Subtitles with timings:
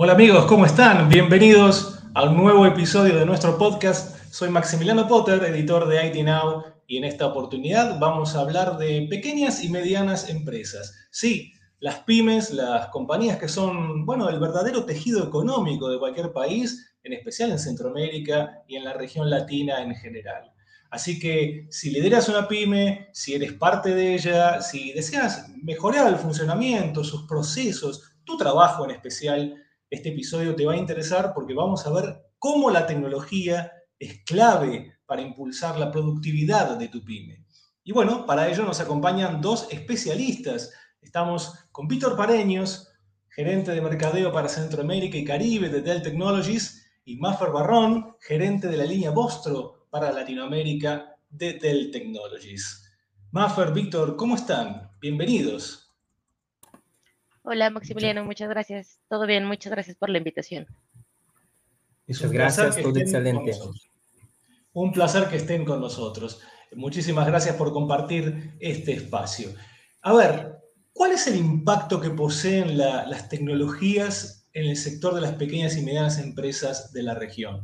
[0.00, 1.08] Hola amigos, ¿cómo están?
[1.08, 4.16] Bienvenidos a un nuevo episodio de nuestro podcast.
[4.32, 9.08] Soy Maximiliano Potter, editor de IT Now, y en esta oportunidad vamos a hablar de
[9.10, 10.94] pequeñas y medianas empresas.
[11.10, 16.94] Sí, las pymes, las compañías que son, bueno, el verdadero tejido económico de cualquier país,
[17.02, 20.52] en especial en Centroamérica y en la región latina en general.
[20.90, 26.16] Así que si lideras una pyme, si eres parte de ella, si deseas mejorar el
[26.16, 29.54] funcionamiento, sus procesos, tu trabajo en especial,
[29.90, 34.98] este episodio te va a interesar porque vamos a ver cómo la tecnología es clave
[35.06, 37.44] para impulsar la productividad de tu pyme.
[37.84, 40.72] Y bueno, para ello nos acompañan dos especialistas.
[41.00, 42.90] Estamos con Víctor Pareños,
[43.28, 48.76] gerente de mercadeo para Centroamérica y Caribe de Dell Technologies, y Maffer Barrón, gerente de
[48.76, 52.92] la línea Vostro para Latinoamérica de Dell Technologies.
[53.30, 54.90] Maffer, Víctor, ¿cómo están?
[55.00, 55.94] Bienvenidos.
[57.42, 59.00] Hola Maximiliano, muchas gracias.
[59.08, 60.66] Todo bien, muchas gracias por la invitación.
[62.06, 63.52] Muchas gracias, todo excelente.
[64.74, 66.42] Un placer que estén con nosotros.
[66.74, 69.54] Muchísimas gracias por compartir este espacio.
[70.02, 70.57] A ver,
[70.98, 75.82] ¿cuál es el impacto que poseen las tecnologías en el sector de las pequeñas y
[75.82, 77.62] medianas empresas de la región?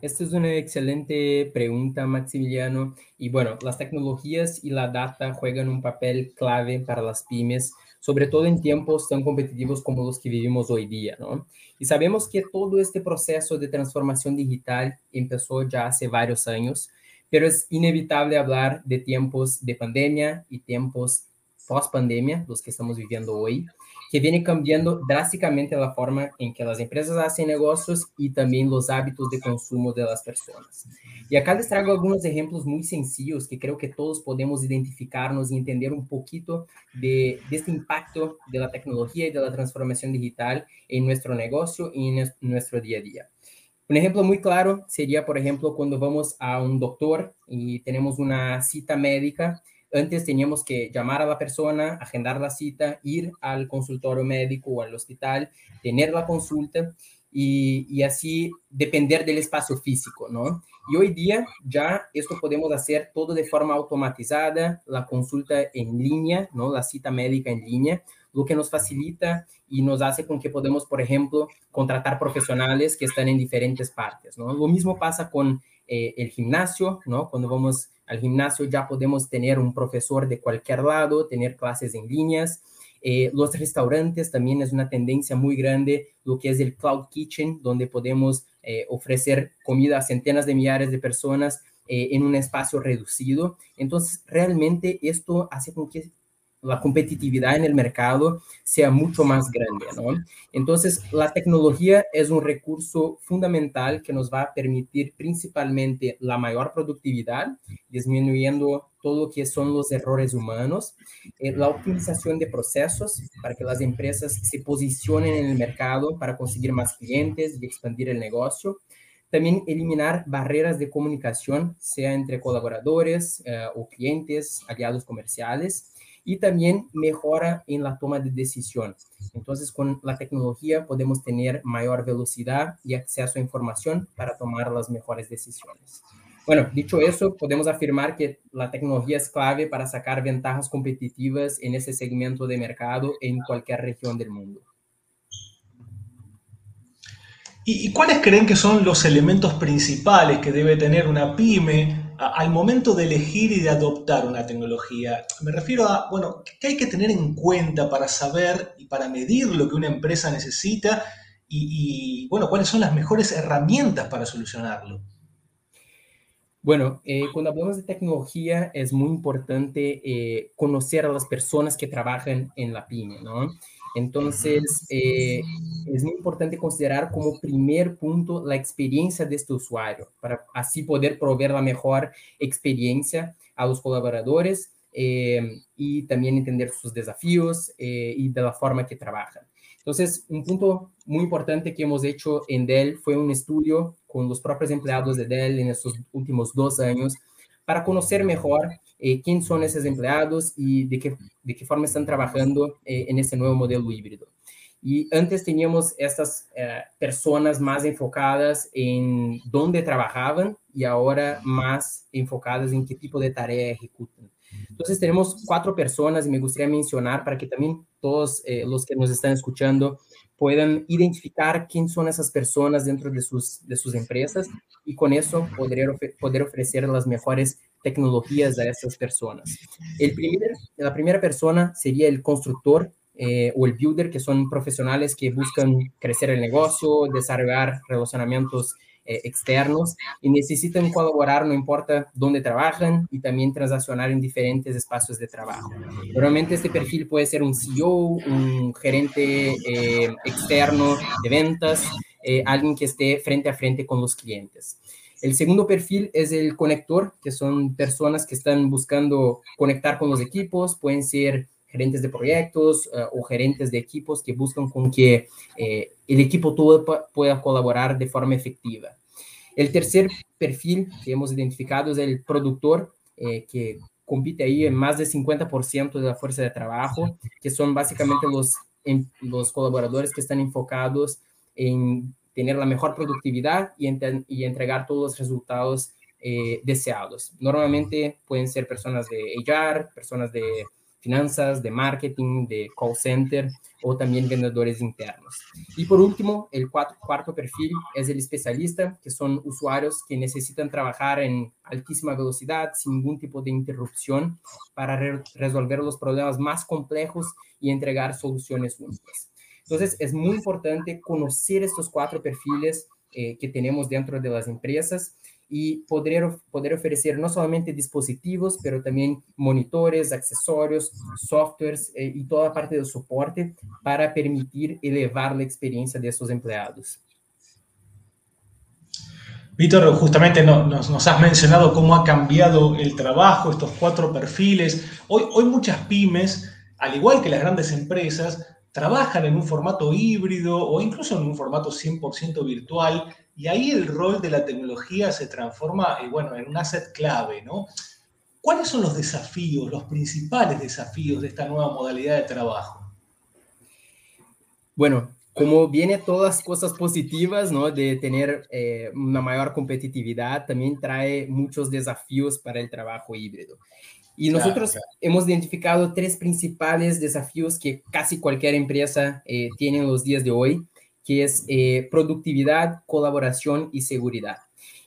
[0.00, 2.94] Esta es una excelente pregunta, Maximiliano.
[3.18, 8.26] Y bueno, las tecnologías y la data juegan un papel clave para las pymes sobre
[8.26, 11.46] todo en tiempos tan competitivos como los que vivimos hoy día, ¿no?
[11.78, 16.90] Y sabemos que todo este proceso de transformación digital empezó ya hace varios años,
[17.30, 21.28] pero es inevitable hablar de tiempos de pandemia y tiempos
[21.66, 23.66] post pandemia, los que estamos viviendo hoy,
[24.10, 28.90] que viene cambiando drásticamente la forma en que las empresas hacen negocios y también los
[28.90, 30.86] hábitos de consumo de las personas.
[31.28, 35.56] Y acá les traigo algunos ejemplos muy sencillos que creo que todos podemos identificarnos y
[35.56, 41.06] entender un poquito de este impacto de la tecnología y de la transformación digital en
[41.06, 43.28] nuestro negocio y en nuestro día a día.
[43.88, 48.62] Un ejemplo muy claro sería, por ejemplo, cuando vamos a un doctor y tenemos una
[48.62, 49.62] cita médica
[49.94, 54.82] antes teníamos que llamar a la persona, agendar la cita, ir al consultorio médico o
[54.82, 55.50] al hospital,
[55.82, 56.94] tener la consulta
[57.30, 60.62] y, así depender del espacio físico, ¿no?
[60.88, 66.48] Y hoy día ya esto podemos hacer todo de forma automatizada, la consulta en línea,
[66.52, 66.72] ¿no?
[66.72, 70.86] La cita médica en línea, lo que nos facilita y nos hace con que podemos,
[70.86, 74.52] por ejemplo, contratar profesionales que están en diferentes partes, ¿no?
[74.52, 77.28] Lo mismo pasa con eh, el gimnasio, ¿no?
[77.28, 82.06] Cuando vamos al gimnasio ya podemos tener un profesor de cualquier lado, tener clases en
[82.06, 82.62] líneas.
[83.02, 87.60] Eh, los restaurantes también es una tendencia muy grande, lo que es el cloud kitchen,
[87.62, 93.58] donde podemos eh, ofrecer comida a centenas de millares de personas en un espacio reducido.
[93.76, 96.10] Entonces, realmente esto hace con que
[96.64, 100.24] la competitividad en el mercado sea mucho más grande, ¿no?
[100.52, 106.72] Entonces, la tecnología es un recurso fundamental que nos va a permitir principalmente la mayor
[106.72, 107.58] productividad,
[107.88, 110.94] disminuyendo todo lo que son los errores humanos,
[111.38, 116.36] eh, la optimización de procesos para que las empresas se posicionen en el mercado para
[116.36, 118.78] conseguir más clientes y expandir el negocio,
[119.34, 125.92] también eliminar barreras de comunicación, sea entre colaboradores eh, o clientes, aliados comerciales,
[126.24, 128.96] y también mejora en la toma de decisión.
[129.34, 134.90] Entonces, con la tecnología podemos tener mayor velocidad y acceso a información para tomar las
[134.90, 136.02] mejores decisiones.
[136.46, 141.74] Bueno, dicho eso, podemos afirmar que la tecnología es clave para sacar ventajas competitivas en
[141.74, 144.60] ese segmento de mercado en cualquier región del mundo.
[147.66, 152.94] ¿Y, cuáles creen que son los elementos principales que debe tener una pyme al momento
[152.94, 157.10] de elegir y de adoptar una tecnología, me refiero a, bueno, ¿qué hay que tener
[157.10, 161.04] en cuenta para saber y para medir lo que una empresa necesita
[161.48, 165.02] y, bueno, cuáles son las mejores herramientas para solucionarlo?
[166.62, 171.86] Bueno, eh, cuando hablamos de tecnología es muy importante eh, conocer a las personas que
[171.86, 173.48] trabajan en la pyme, ¿no?
[173.94, 175.40] Entonces, eh,
[175.86, 181.18] es muy importante considerar como primer punto la experiencia de este usuario, para así poder
[181.18, 188.28] proveer la mejor experiencia a los colaboradores eh, y también entender sus desafíos eh, y
[188.28, 189.44] de la forma que trabajan.
[189.78, 194.40] Entonces, un punto muy importante que hemos hecho en Dell fue un estudio con los
[194.40, 197.14] propios empleados de Dell en estos últimos dos años
[197.64, 198.68] para conocer mejor
[198.98, 203.18] eh, quién son esos empleados y de qué, de qué forma están trabajando eh, en
[203.18, 204.26] ese nuevo modelo híbrido.
[204.86, 212.70] Y antes teníamos estas eh, personas más enfocadas en dónde trabajaban y ahora más enfocadas
[212.70, 214.30] en qué tipo de tarea ejecutan.
[214.68, 218.94] Entonces tenemos cuatro personas y me gustaría mencionar para que también todos eh, los que
[218.94, 220.00] nos están escuchando
[220.36, 224.48] puedan identificar quién son esas personas dentro de sus, de sus empresas
[224.84, 225.90] y con eso poder,
[226.20, 229.58] poder ofrecer las mejores tecnologías a esas personas.
[229.98, 235.14] El primer, la primera persona sería el constructor eh, o el builder, que son profesionales
[235.14, 242.40] que buscan crecer el negocio, desarrollar relacionamientos eh, externos y necesitan colaborar, no importa dónde
[242.40, 245.70] trabajan, y también transaccionar en diferentes espacios de trabajo.
[246.12, 251.84] Normalmente este perfil puede ser un CEO, un gerente eh, externo de ventas,
[252.46, 254.78] alguien que esté frente a frente con los clientes.
[255.24, 260.20] El segundo perfil es el conector, que son personas que están buscando conectar con los
[260.20, 265.28] equipos, pueden ser gerentes de proyectos uh, o gerentes de equipos que buscan con que
[265.56, 268.90] eh, el equipo todo pueda colaborar de forma efectiva.
[269.56, 274.98] El tercer perfil que hemos identificado es el productor, eh, que compite ahí en más
[274.98, 278.54] del 50% de la fuerza de trabajo, que son básicamente los,
[278.84, 281.18] en, los colaboradores que están enfocados
[281.56, 285.90] en tener la mejor productividad y, en, y entregar todos los resultados
[286.20, 287.32] eh, deseados.
[287.40, 290.42] Normalmente pueden ser personas de HR, personas de
[291.04, 293.50] finanzas, de marketing, de call center
[293.82, 295.38] o también vendedores internos.
[295.76, 300.70] Y por último, el cuarto, cuarto perfil es el especialista, que son usuarios que necesitan
[300.70, 304.40] trabajar en altísima velocidad, sin ningún tipo de interrupción,
[304.72, 307.26] para re resolver los problemas más complejos
[307.60, 309.30] y entregar soluciones únicas.
[309.64, 315.14] Entonces, es muy importante conocer estos cuatro perfiles eh, que tenemos dentro de las empresas
[315.48, 322.52] y poder, poder ofrecer no solamente dispositivos, pero también monitores, accesorios, softwares eh, y toda
[322.52, 326.98] parte del soporte para permitir elevar la experiencia de esos empleados.
[329.56, 334.84] Víctor, justamente nos, nos, has mencionado cómo ha cambiado el trabajo, estos cuatro perfiles.
[335.06, 340.58] Hoy, hoy muchas pymes, al igual que las grandes empresas, trabajan en un formato híbrido
[340.58, 345.26] o incluso en un formato 100% virtual y ahí el rol de la tecnología se
[345.26, 347.66] transforma eh, bueno, en un asset clave, ¿no?
[348.40, 352.92] ¿Cuáles son los desafíos, los principales desafíos de esta nueva modalidad de trabajo?
[354.76, 357.70] Bueno, como viene todas cosas positivas, ¿no?
[357.70, 363.58] De tener eh, una mayor competitividad, también trae muchos desafíos para el trabajo híbrido.
[364.16, 364.86] Y nosotros claro.
[365.00, 370.30] hemos identificado tres principales desafíos que casi cualquier empresa eh, tiene en los días de
[370.30, 370.64] hoy
[371.04, 374.38] que es eh, productividad, colaboración y seguridad.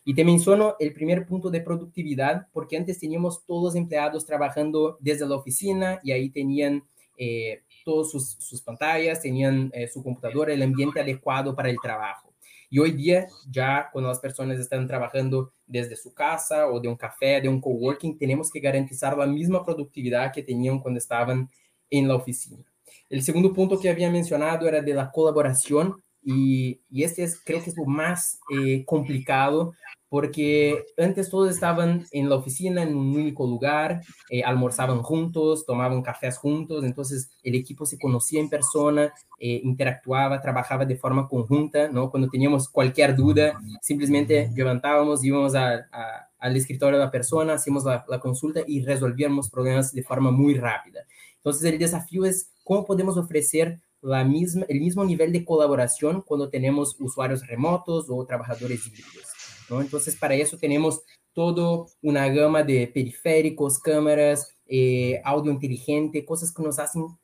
[0.04, 5.28] Y te menciono el primer punto de productividad, porque antes teníamos todos empleados trabajando desde
[5.28, 6.84] la oficina y ahí tenían
[7.18, 12.34] eh, todas sus, sus, pantallas, tenían eh, su computadora, el ambiente adecuado para el trabajo.
[12.70, 16.96] Y hoy día, ya cuando las personas están trabajando desde su casa o de un
[16.96, 21.50] café, de un coworking, tenemos que garantizar la misma productividad que tenían cuando estaban
[21.90, 22.66] en la oficina.
[23.10, 27.63] El segundo punto que había mencionado era de la colaboración y, y, este es, creo
[27.63, 29.74] que es lo más eh, complicado
[30.09, 36.01] porque antes todos estaban en la oficina en un único lugar, eh, almorzaban juntos, tomaban
[36.01, 41.88] cafés juntos, entonces el equipo se conocía en persona, eh, interactuaba, trabajaba de forma conjunta,
[41.88, 42.09] ¿no?
[42.09, 47.86] Cuando teníamos cualquier duda, simplemente levantábamos, íbamos a, a, al escritorio de la persona, hacíamos
[47.86, 51.05] la, la consulta y resolvíamos problemas de forma muy rápida.
[51.38, 56.50] Entonces el desafío es cómo podemos ofrecer la misma, el mismo nivel de colaboración cuando
[56.50, 59.28] tenemos usuarios remotos o trabajadores híbridos.
[59.70, 59.82] ¿no?
[59.82, 61.02] Entonces, para eso tenemos
[61.34, 67.18] todo una gama de periféricos, cámaras, eh, audio inteligente, cosas que nos hacen uh,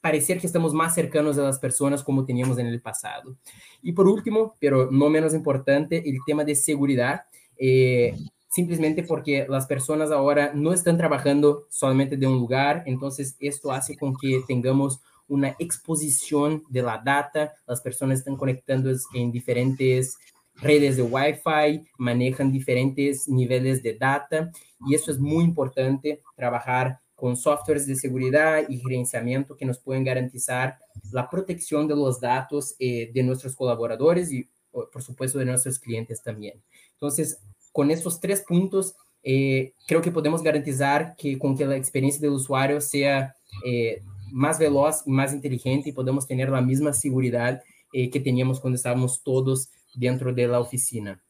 [0.00, 3.36] parecer que estamos más cercanos a las personas como teníamos en el pasado.
[3.82, 7.22] Y por último, pero no menos importante, el tema de seguridad.
[7.58, 8.14] Eh,
[8.48, 13.98] simplemente porque las personas ahora no están trabajando solamente de un lugar, entonces esto hace
[13.98, 20.16] con que tengamos una exposición de la data, las personas están conectando en diferentes
[20.56, 24.50] redes de Wi-Fi, manejan diferentes niveles de data
[24.86, 30.04] y eso es muy importante, trabajar con softwares de seguridad y gerenciamiento que nos pueden
[30.04, 30.78] garantizar
[31.12, 36.22] la protección de los datos eh, de nuestros colaboradores y, por supuesto, de nuestros clientes
[36.22, 36.62] también.
[36.92, 37.40] Entonces,
[37.72, 42.30] con estos tres puntos, eh, creo que podemos garantizar que con que la experiencia del
[42.30, 44.02] usuario sea eh,
[44.36, 47.62] más veloz y más inteligente y podemos tener la misma seguridad
[47.92, 51.22] eh, que teníamos cuando estábamos todos dentro de la oficina.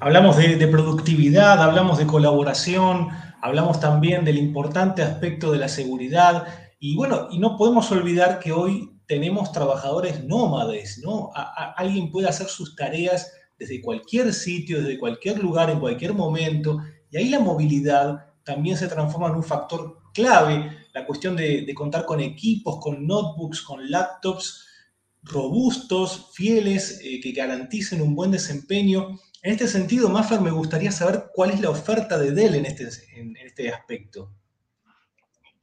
[0.00, 3.08] Hablamos de, de, productividad, hablamos de colaboración,
[3.42, 6.46] hablamos también del importante aspecto de la seguridad.
[6.78, 11.30] Y bueno, y no podemos olvidar que hoy tenemos trabajadores nómades, ¿no?
[11.76, 16.78] alguien puede hacer sus tareas desde cualquier sitio, desde cualquier lugar, en cualquier momento,
[17.10, 22.06] y ahí la movilidad también se transforma en un factor clave, la cuestión de, contar
[22.06, 24.66] con equipos, con notebooks, con laptops
[25.24, 29.20] robustos, fieles, eh, que garanticen un buen desempeño.
[29.42, 32.88] En este sentido, Maffer, me gustaría saber cuál es la oferta de Dell en este,
[33.14, 34.32] en este aspecto.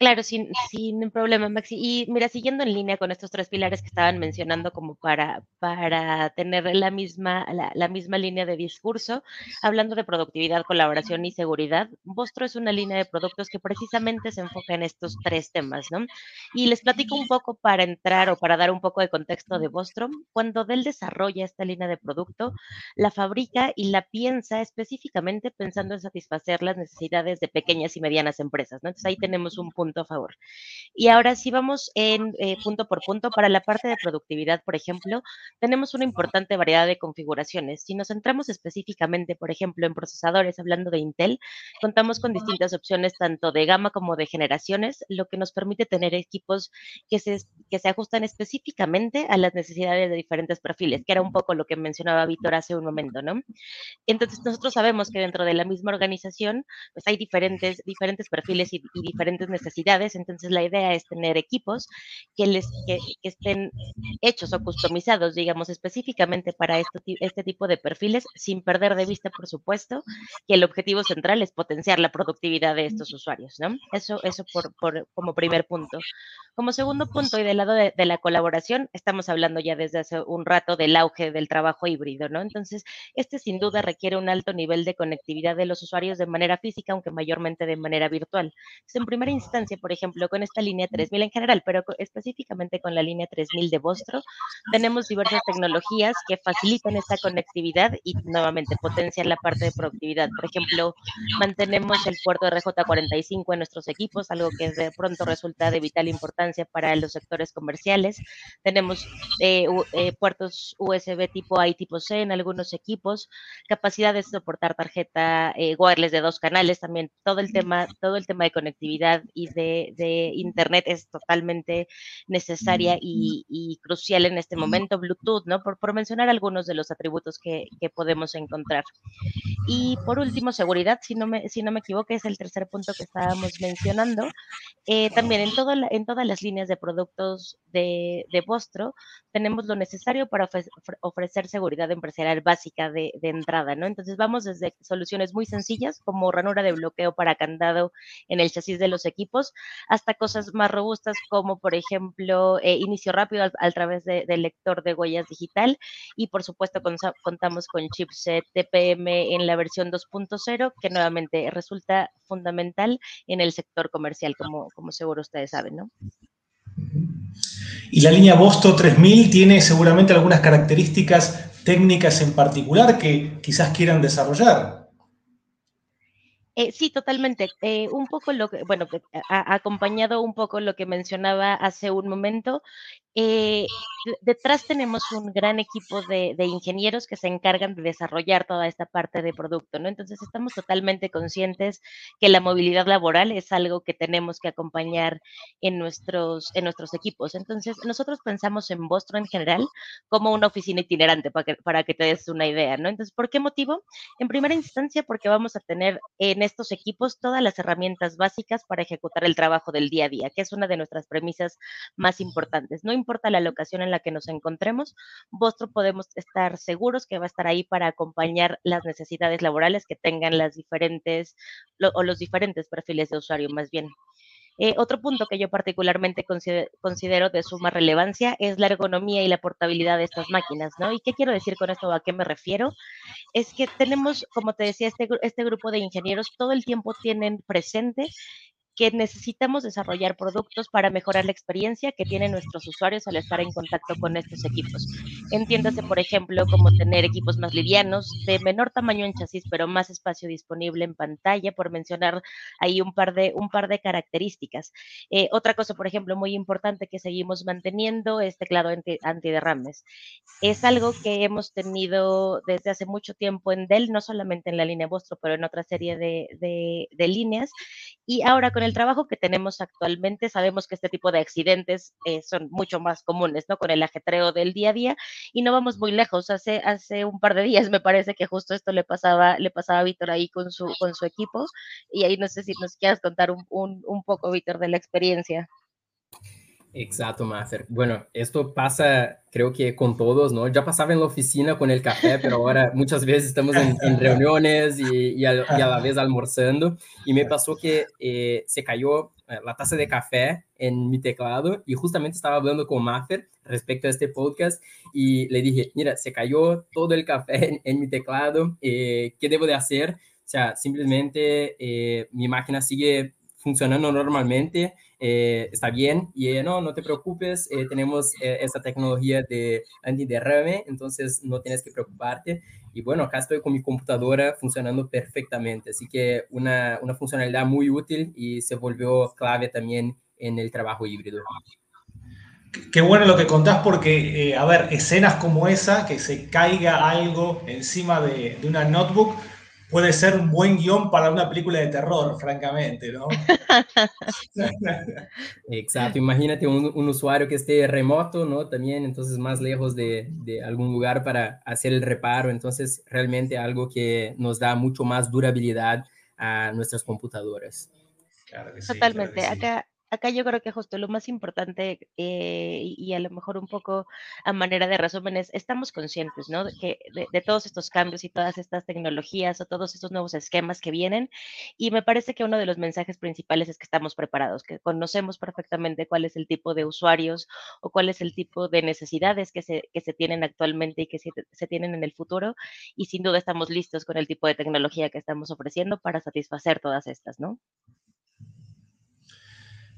[0.04, 1.78] Claro, sin, sin problema, Maxi.
[1.80, 6.30] Y mira, siguiendo en línea con estos tres pilares que estaban mencionando como para, para
[6.32, 9.24] tener la misma, la, misma línea de discurso,
[9.62, 14.42] hablando de productividad, colaboración y seguridad, Vostro es una línea de productos que precisamente se
[14.42, 16.06] enfoca en estos tres temas, ¿no?
[16.54, 19.70] Y les platico un poco para entrar o para dar un poco de contexto de
[19.70, 20.10] Vostro.
[20.34, 22.52] Cuando Dell desarrolla esta línea de producto,
[22.98, 28.42] la fabrica y la piensa específicamente pensando en satisfacer las necesidades de pequeñas y medianas
[28.42, 28.90] empresas, ¿no?
[28.90, 30.36] Entonces ahí tenemos un punto a favor.
[30.94, 33.30] Y ahora si vamos en eh, punto por punto.
[33.30, 35.22] Para la parte de productividad, por ejemplo,
[35.60, 37.84] tenemos una importante variedad de configuraciones.
[37.84, 41.40] Si nos centramos específicamente, por ejemplo, en procesadores, hablando de Intel,
[41.82, 46.14] contamos con distintas opciones tanto de gama como de generaciones, lo que nos permite tener
[46.14, 46.72] equipos
[47.10, 47.38] que se,
[47.70, 51.66] que se ajustan específicamente a las necesidades de diferentes perfiles, que era un poco lo
[51.66, 53.42] que mencionaba Víctor hace un momento, ¿no?
[54.08, 58.82] Entonces, nosotros sabemos que dentro de la misma organización, pues hay diferentes, diferentes perfiles y
[59.02, 61.88] diferentes necesidades entonces la idea es tener equipos
[62.36, 63.72] que, les, que, estén
[64.22, 69.30] hechos o customizados, digamos, específicamente para este, este tipo de perfiles, sin perder de vista,
[69.30, 70.04] por supuesto,
[70.48, 73.78] que el objetivo central es potenciar la productividad de estos usuarios, ¿no?
[73.92, 76.00] Eso, eso por, por como primer punto.
[76.56, 80.22] Como segundo punto y del lado de, de, la colaboración, estamos hablando ya desde hace
[80.22, 82.42] un rato del auge del trabajo híbrido, ¿no?
[82.42, 82.84] Entonces,
[83.16, 86.94] este sin duda requiere un alto nivel de conectividad de los usuarios de manera física,
[86.94, 88.54] aunque mayormente de manera virtual.
[88.76, 92.96] Entonces, en primera instancia, por ejemplo, con esta línea 3000 en general, pero específicamente con
[92.96, 94.22] la línea 3000 de Vostro,
[94.72, 100.30] tenemos diversas tecnologías que facilitan esta conectividad y nuevamente potencian la parte de productividad.
[100.36, 100.96] Por ejemplo,
[101.40, 106.66] mantenemos el puerto RJ45 en nuestros equipos, algo que de pronto resulta de vital importancia
[106.66, 108.18] para los sectores comerciales.
[108.64, 109.08] Tenemos
[109.40, 113.30] eh, eh, puertos USB tipo A y tipo C en algunos equipos,
[113.68, 118.26] capacidad de soportar tarjeta eh, wireless de dos canales, también todo el tema, todo el
[118.26, 121.88] tema de conectividad y de, internet es totalmente
[122.28, 125.00] necesaria y, crucial en este momento.
[125.00, 125.62] Bluetooth, ¿no?
[125.64, 128.84] Por, por mencionar algunos de los atributos que, que, podemos encontrar.
[129.68, 132.94] Y por último, seguridad, si no me, si no me equivoco, es el tercer punto
[132.98, 134.28] que estábamos mencionando.
[135.16, 138.94] también en, todo en toda la líneas de productos de, de Vostro,
[139.32, 140.50] tenemos lo necesario para
[141.02, 143.88] ofrecer seguridad empresarial básica de, entrada, ¿no?
[143.88, 147.92] Entonces vamos desde soluciones muy sencillas como ranura de bloqueo para candado
[148.28, 149.43] en el chasis de los equipos,
[149.90, 154.94] hasta cosas más robustas como, por ejemplo, eh, inicio rápido a, través del lector de
[154.94, 155.78] huellas digital
[156.16, 156.82] y, por supuesto,
[157.24, 163.90] contamos con chipset TPM en la versión 2.0, que nuevamente resulta fundamental en el sector
[163.90, 165.90] comercial, como, como seguro ustedes saben, ¿no?
[167.92, 174.02] Y la línea Bosto 3000 tiene seguramente algunas características técnicas en particular que quizás quieran
[174.02, 174.83] desarrollar.
[176.58, 177.50] Eh, sí, totalmente.
[177.62, 178.88] Eh, un poco lo que, bueno,
[179.30, 182.62] ha acompañado un poco lo que mencionaba hace un momento,
[183.16, 183.68] eh,
[184.22, 189.22] detrás tenemos un gran equipo de, ingenieros que se encargan de desarrollar toda esta parte
[189.22, 189.88] de producto, ¿no?
[189.88, 191.82] Entonces estamos totalmente conscientes
[192.20, 195.22] que la movilidad laboral es algo que tenemos que acompañar
[195.62, 197.36] en nuestros, en nuestros equipos.
[197.36, 199.66] Entonces nosotros pensamos en Bostro en general
[200.10, 202.90] como una oficina itinerante para que, para que te des una idea, ¿no?
[202.90, 203.84] Entonces, ¿por qué motivo?
[204.20, 208.82] En primera instancia, porque vamos a tener en estos equipos todas las herramientas básicas para
[208.82, 211.58] ejecutar el trabajo del día a día, que es una de nuestras premisas
[211.96, 212.84] más importantes.
[212.84, 214.96] No importa la locación en la que nos encontremos,
[215.30, 219.96] Vostro podemos estar seguros que va a estar ahí para acompañar las necesidades laborales que
[219.96, 221.36] tengan las diferentes
[221.94, 223.90] o los diferentes perfiles de usuario más bien.
[224.60, 229.40] Eh, otro punto que yo particularmente considero, de suma relevancia es la ergonomía y la
[229.40, 230.94] portabilidad de estas máquinas, ¿no?
[230.94, 231.92] ¿Y qué quiero decir con esto?
[231.92, 232.72] ¿A qué me refiero?
[233.34, 237.40] Es que tenemos, como te decía, este, este grupo de ingenieros todo el tiempo tienen
[237.48, 238.08] presente
[238.76, 243.52] que necesitamos desarrollar productos para mejorar la experiencia que tienen nuestros usuarios al estar en
[243.52, 244.88] contacto con estos equipos.
[245.32, 249.90] Entiéndase, por ejemplo, como tener equipos más livianos, de menor tamaño en chasis, pero más
[249.90, 252.22] espacio disponible en pantalla, por mencionar
[252.60, 254.74] ahí un par de, un par de características.
[255.12, 259.86] Eh, otra cosa, por ejemplo, muy importante que seguimos manteniendo es teclado anti, antiderrames.
[260.42, 264.66] Es algo que hemos tenido desde hace mucho tiempo en Dell, no solamente en la
[264.66, 267.52] línea Vostro, pero en otra serie de, de líneas.
[268.06, 272.22] Y ahora con el trabajo que tenemos actualmente, sabemos que este tipo de accidentes eh,
[272.24, 273.58] son mucho más comunes, ¿no?
[273.58, 274.96] Con el ajetreo del día a día
[275.34, 276.30] y no vamos muy lejos.
[276.30, 279.80] Hace, hace un par de días me parece que justo esto le pasaba, le pasaba
[279.80, 281.46] a Víctor ahí con su, con su equipo
[281.92, 284.78] y ahí no sé si nos quieras contar un, un, un poco, Víctor, de la
[284.78, 285.48] experiencia.
[286.76, 287.68] Exacto, Mafer.
[287.70, 290.48] Bueno, esto pasa, creo que con todos, ¿no?
[290.48, 294.80] Ya pasaba en la oficina con el café, pero ahora muchas veces estamos en, reuniones
[294.80, 296.78] y, y, a, la vez almorzando.
[297.06, 301.62] Y me pasó que eh, se cayó eh, la taza de café en mi teclado
[301.68, 304.64] y justamente estaba hablando con Mafer respecto a este podcast
[304.94, 309.46] y le dije, mira, se cayó todo el café en, mi teclado, eh, ¿qué debo
[309.46, 309.92] de hacer?
[309.92, 311.56] O sea, simplemente
[312.12, 313.14] mi máquina sigue
[313.44, 314.74] funcionando normalmente,
[315.06, 320.64] eh, está bien, y eh, no, no te preocupes, eh, tenemos esta tecnología de antiderrame,
[320.66, 322.42] entonces no tienes que preocuparte.
[322.72, 327.70] Y bueno, acá estoy con mi computadora funcionando perfectamente, así que una, una funcionalidad muy
[327.70, 331.22] útil y se volvió clave también en el trabajo híbrido.
[332.72, 337.44] Qué bueno lo que contás porque, a ver, escenas como esa, que se caiga algo
[337.46, 339.18] encima de, de una notebook,
[339.74, 343.08] puede ser un buen guion para una película de terror, francamente, ¿no?
[345.50, 348.48] Exacto, imagínate un, usuario que esté remoto, ¿no?
[348.48, 353.68] También, entonces más lejos de, de, algún lugar para hacer el reparo, entonces realmente algo
[353.68, 355.86] que nos da mucho más durabilidad
[356.18, 357.72] a nuestras computadoras.
[358.30, 362.94] Claro que sí, Totalmente, acá acá yo creo que justo lo más importante eh, y
[362.94, 363.88] a lo mejor un poco
[364.26, 366.44] a manera de resumen es, estamos conscientes, ¿no?
[366.44, 370.62] De, que, de, todos estos cambios y todas estas tecnologías o todos estos nuevos esquemas
[370.62, 371.10] que vienen.
[371.58, 375.18] Y me parece que uno de los mensajes principales es que estamos preparados, que conocemos
[375.18, 377.28] perfectamente cuál es el tipo de usuarios
[377.62, 381.00] o cuál es el tipo de necesidades que se, que se tienen actualmente y que
[381.00, 382.36] se, se tienen en el futuro.
[382.76, 386.60] Y sin duda estamos listos con el tipo de tecnología que estamos ofreciendo para satisfacer
[386.60, 387.40] todas estas, ¿no?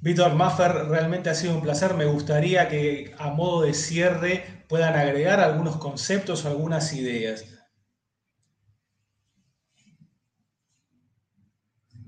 [0.05, 1.95] Víctor Maffer, realmente ha sido un placer.
[1.95, 7.43] Me gustaría que a modo de cierre puedan agregar algunos conceptos o algunas ideas.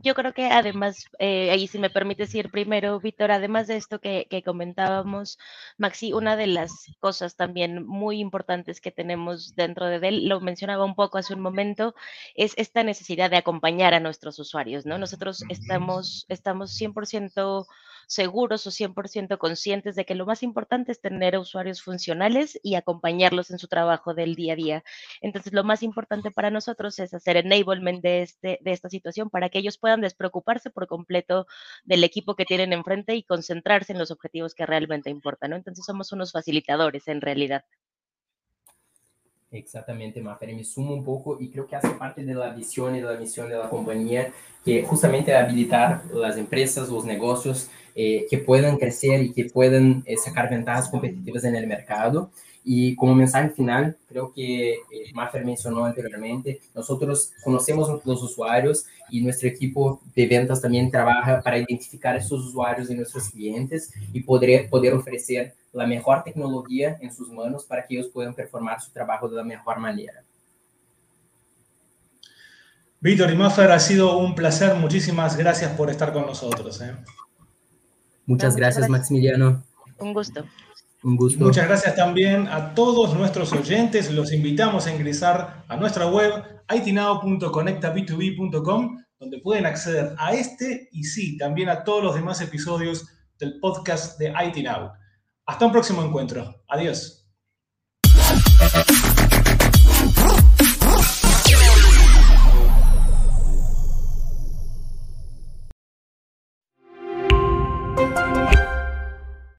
[0.07, 3.99] yo creo que además, eh, ahí si me permites ir primero, Víctor, además de esto
[3.99, 5.37] que, comentábamos,
[5.77, 10.85] Maxi, una de las cosas también muy importantes que tenemos dentro de él, lo mencionaba
[10.85, 11.93] un poco hace un momento,
[12.35, 14.97] es esta necesidad de acompañar a nuestros usuarios, ¿no?
[14.97, 17.67] Nosotros estamos, estamos 100%
[18.07, 23.51] seguros o 100% conscientes de que lo más importante es tener usuarios funcionales y acompañarlos
[23.51, 24.83] en su trabajo del día a día.
[25.21, 29.49] Entonces, lo más importante para nosotros es hacer enablement de, este, de esta situación para
[29.49, 31.45] que ellos puedan despreocuparse por completo
[31.83, 35.51] del equipo que tienen enfrente y concentrarse en los objetivos que realmente importan.
[35.51, 35.57] ¿no?
[35.57, 37.65] Entonces, somos unos facilitadores en realidad.
[39.49, 42.99] Exactamente, Mafer, me sumo un poco y creo que hace parte de la visión y
[42.99, 48.37] de la misión de la compañía que justamente habilitar las empresas, los negocios eh, que
[48.37, 52.29] puedan crecer y que puedan eh, sacar ventajas competitivas en el mercado.
[52.63, 54.77] Y como mensaje final, creo que eh,
[55.15, 61.57] Maffer mencionó anteriormente, nosotros conocemos los usuarios y nuestro equipo de ventas también trabaja para
[61.57, 67.31] identificar esos usuarios de nuestros clientes y poder, poder ofrecer la mejor tecnología en sus
[67.31, 70.23] manos para que ellos puedan performar su trabajo de la mejor manera.
[72.99, 74.75] Víctor y Maffer, ha sido un placer.
[74.75, 76.79] Muchísimas gracias por estar con nosotros.
[76.81, 76.93] ¿eh?
[78.27, 79.63] Muchas gracias, Maximiliano.
[79.99, 80.45] Un gusto.
[81.03, 81.43] Un gusto.
[81.43, 84.11] Muchas gracias también a todos nuestros oyentes.
[84.11, 91.37] Los invitamos a ingresar a nuestra web itnow.conectab2b.com, donde pueden acceder a este y sí,
[91.37, 93.07] también a todos los demás episodios
[93.39, 94.91] del podcast de IT Now.
[95.45, 96.63] Hasta un próximo encuentro.
[96.67, 97.25] Adiós.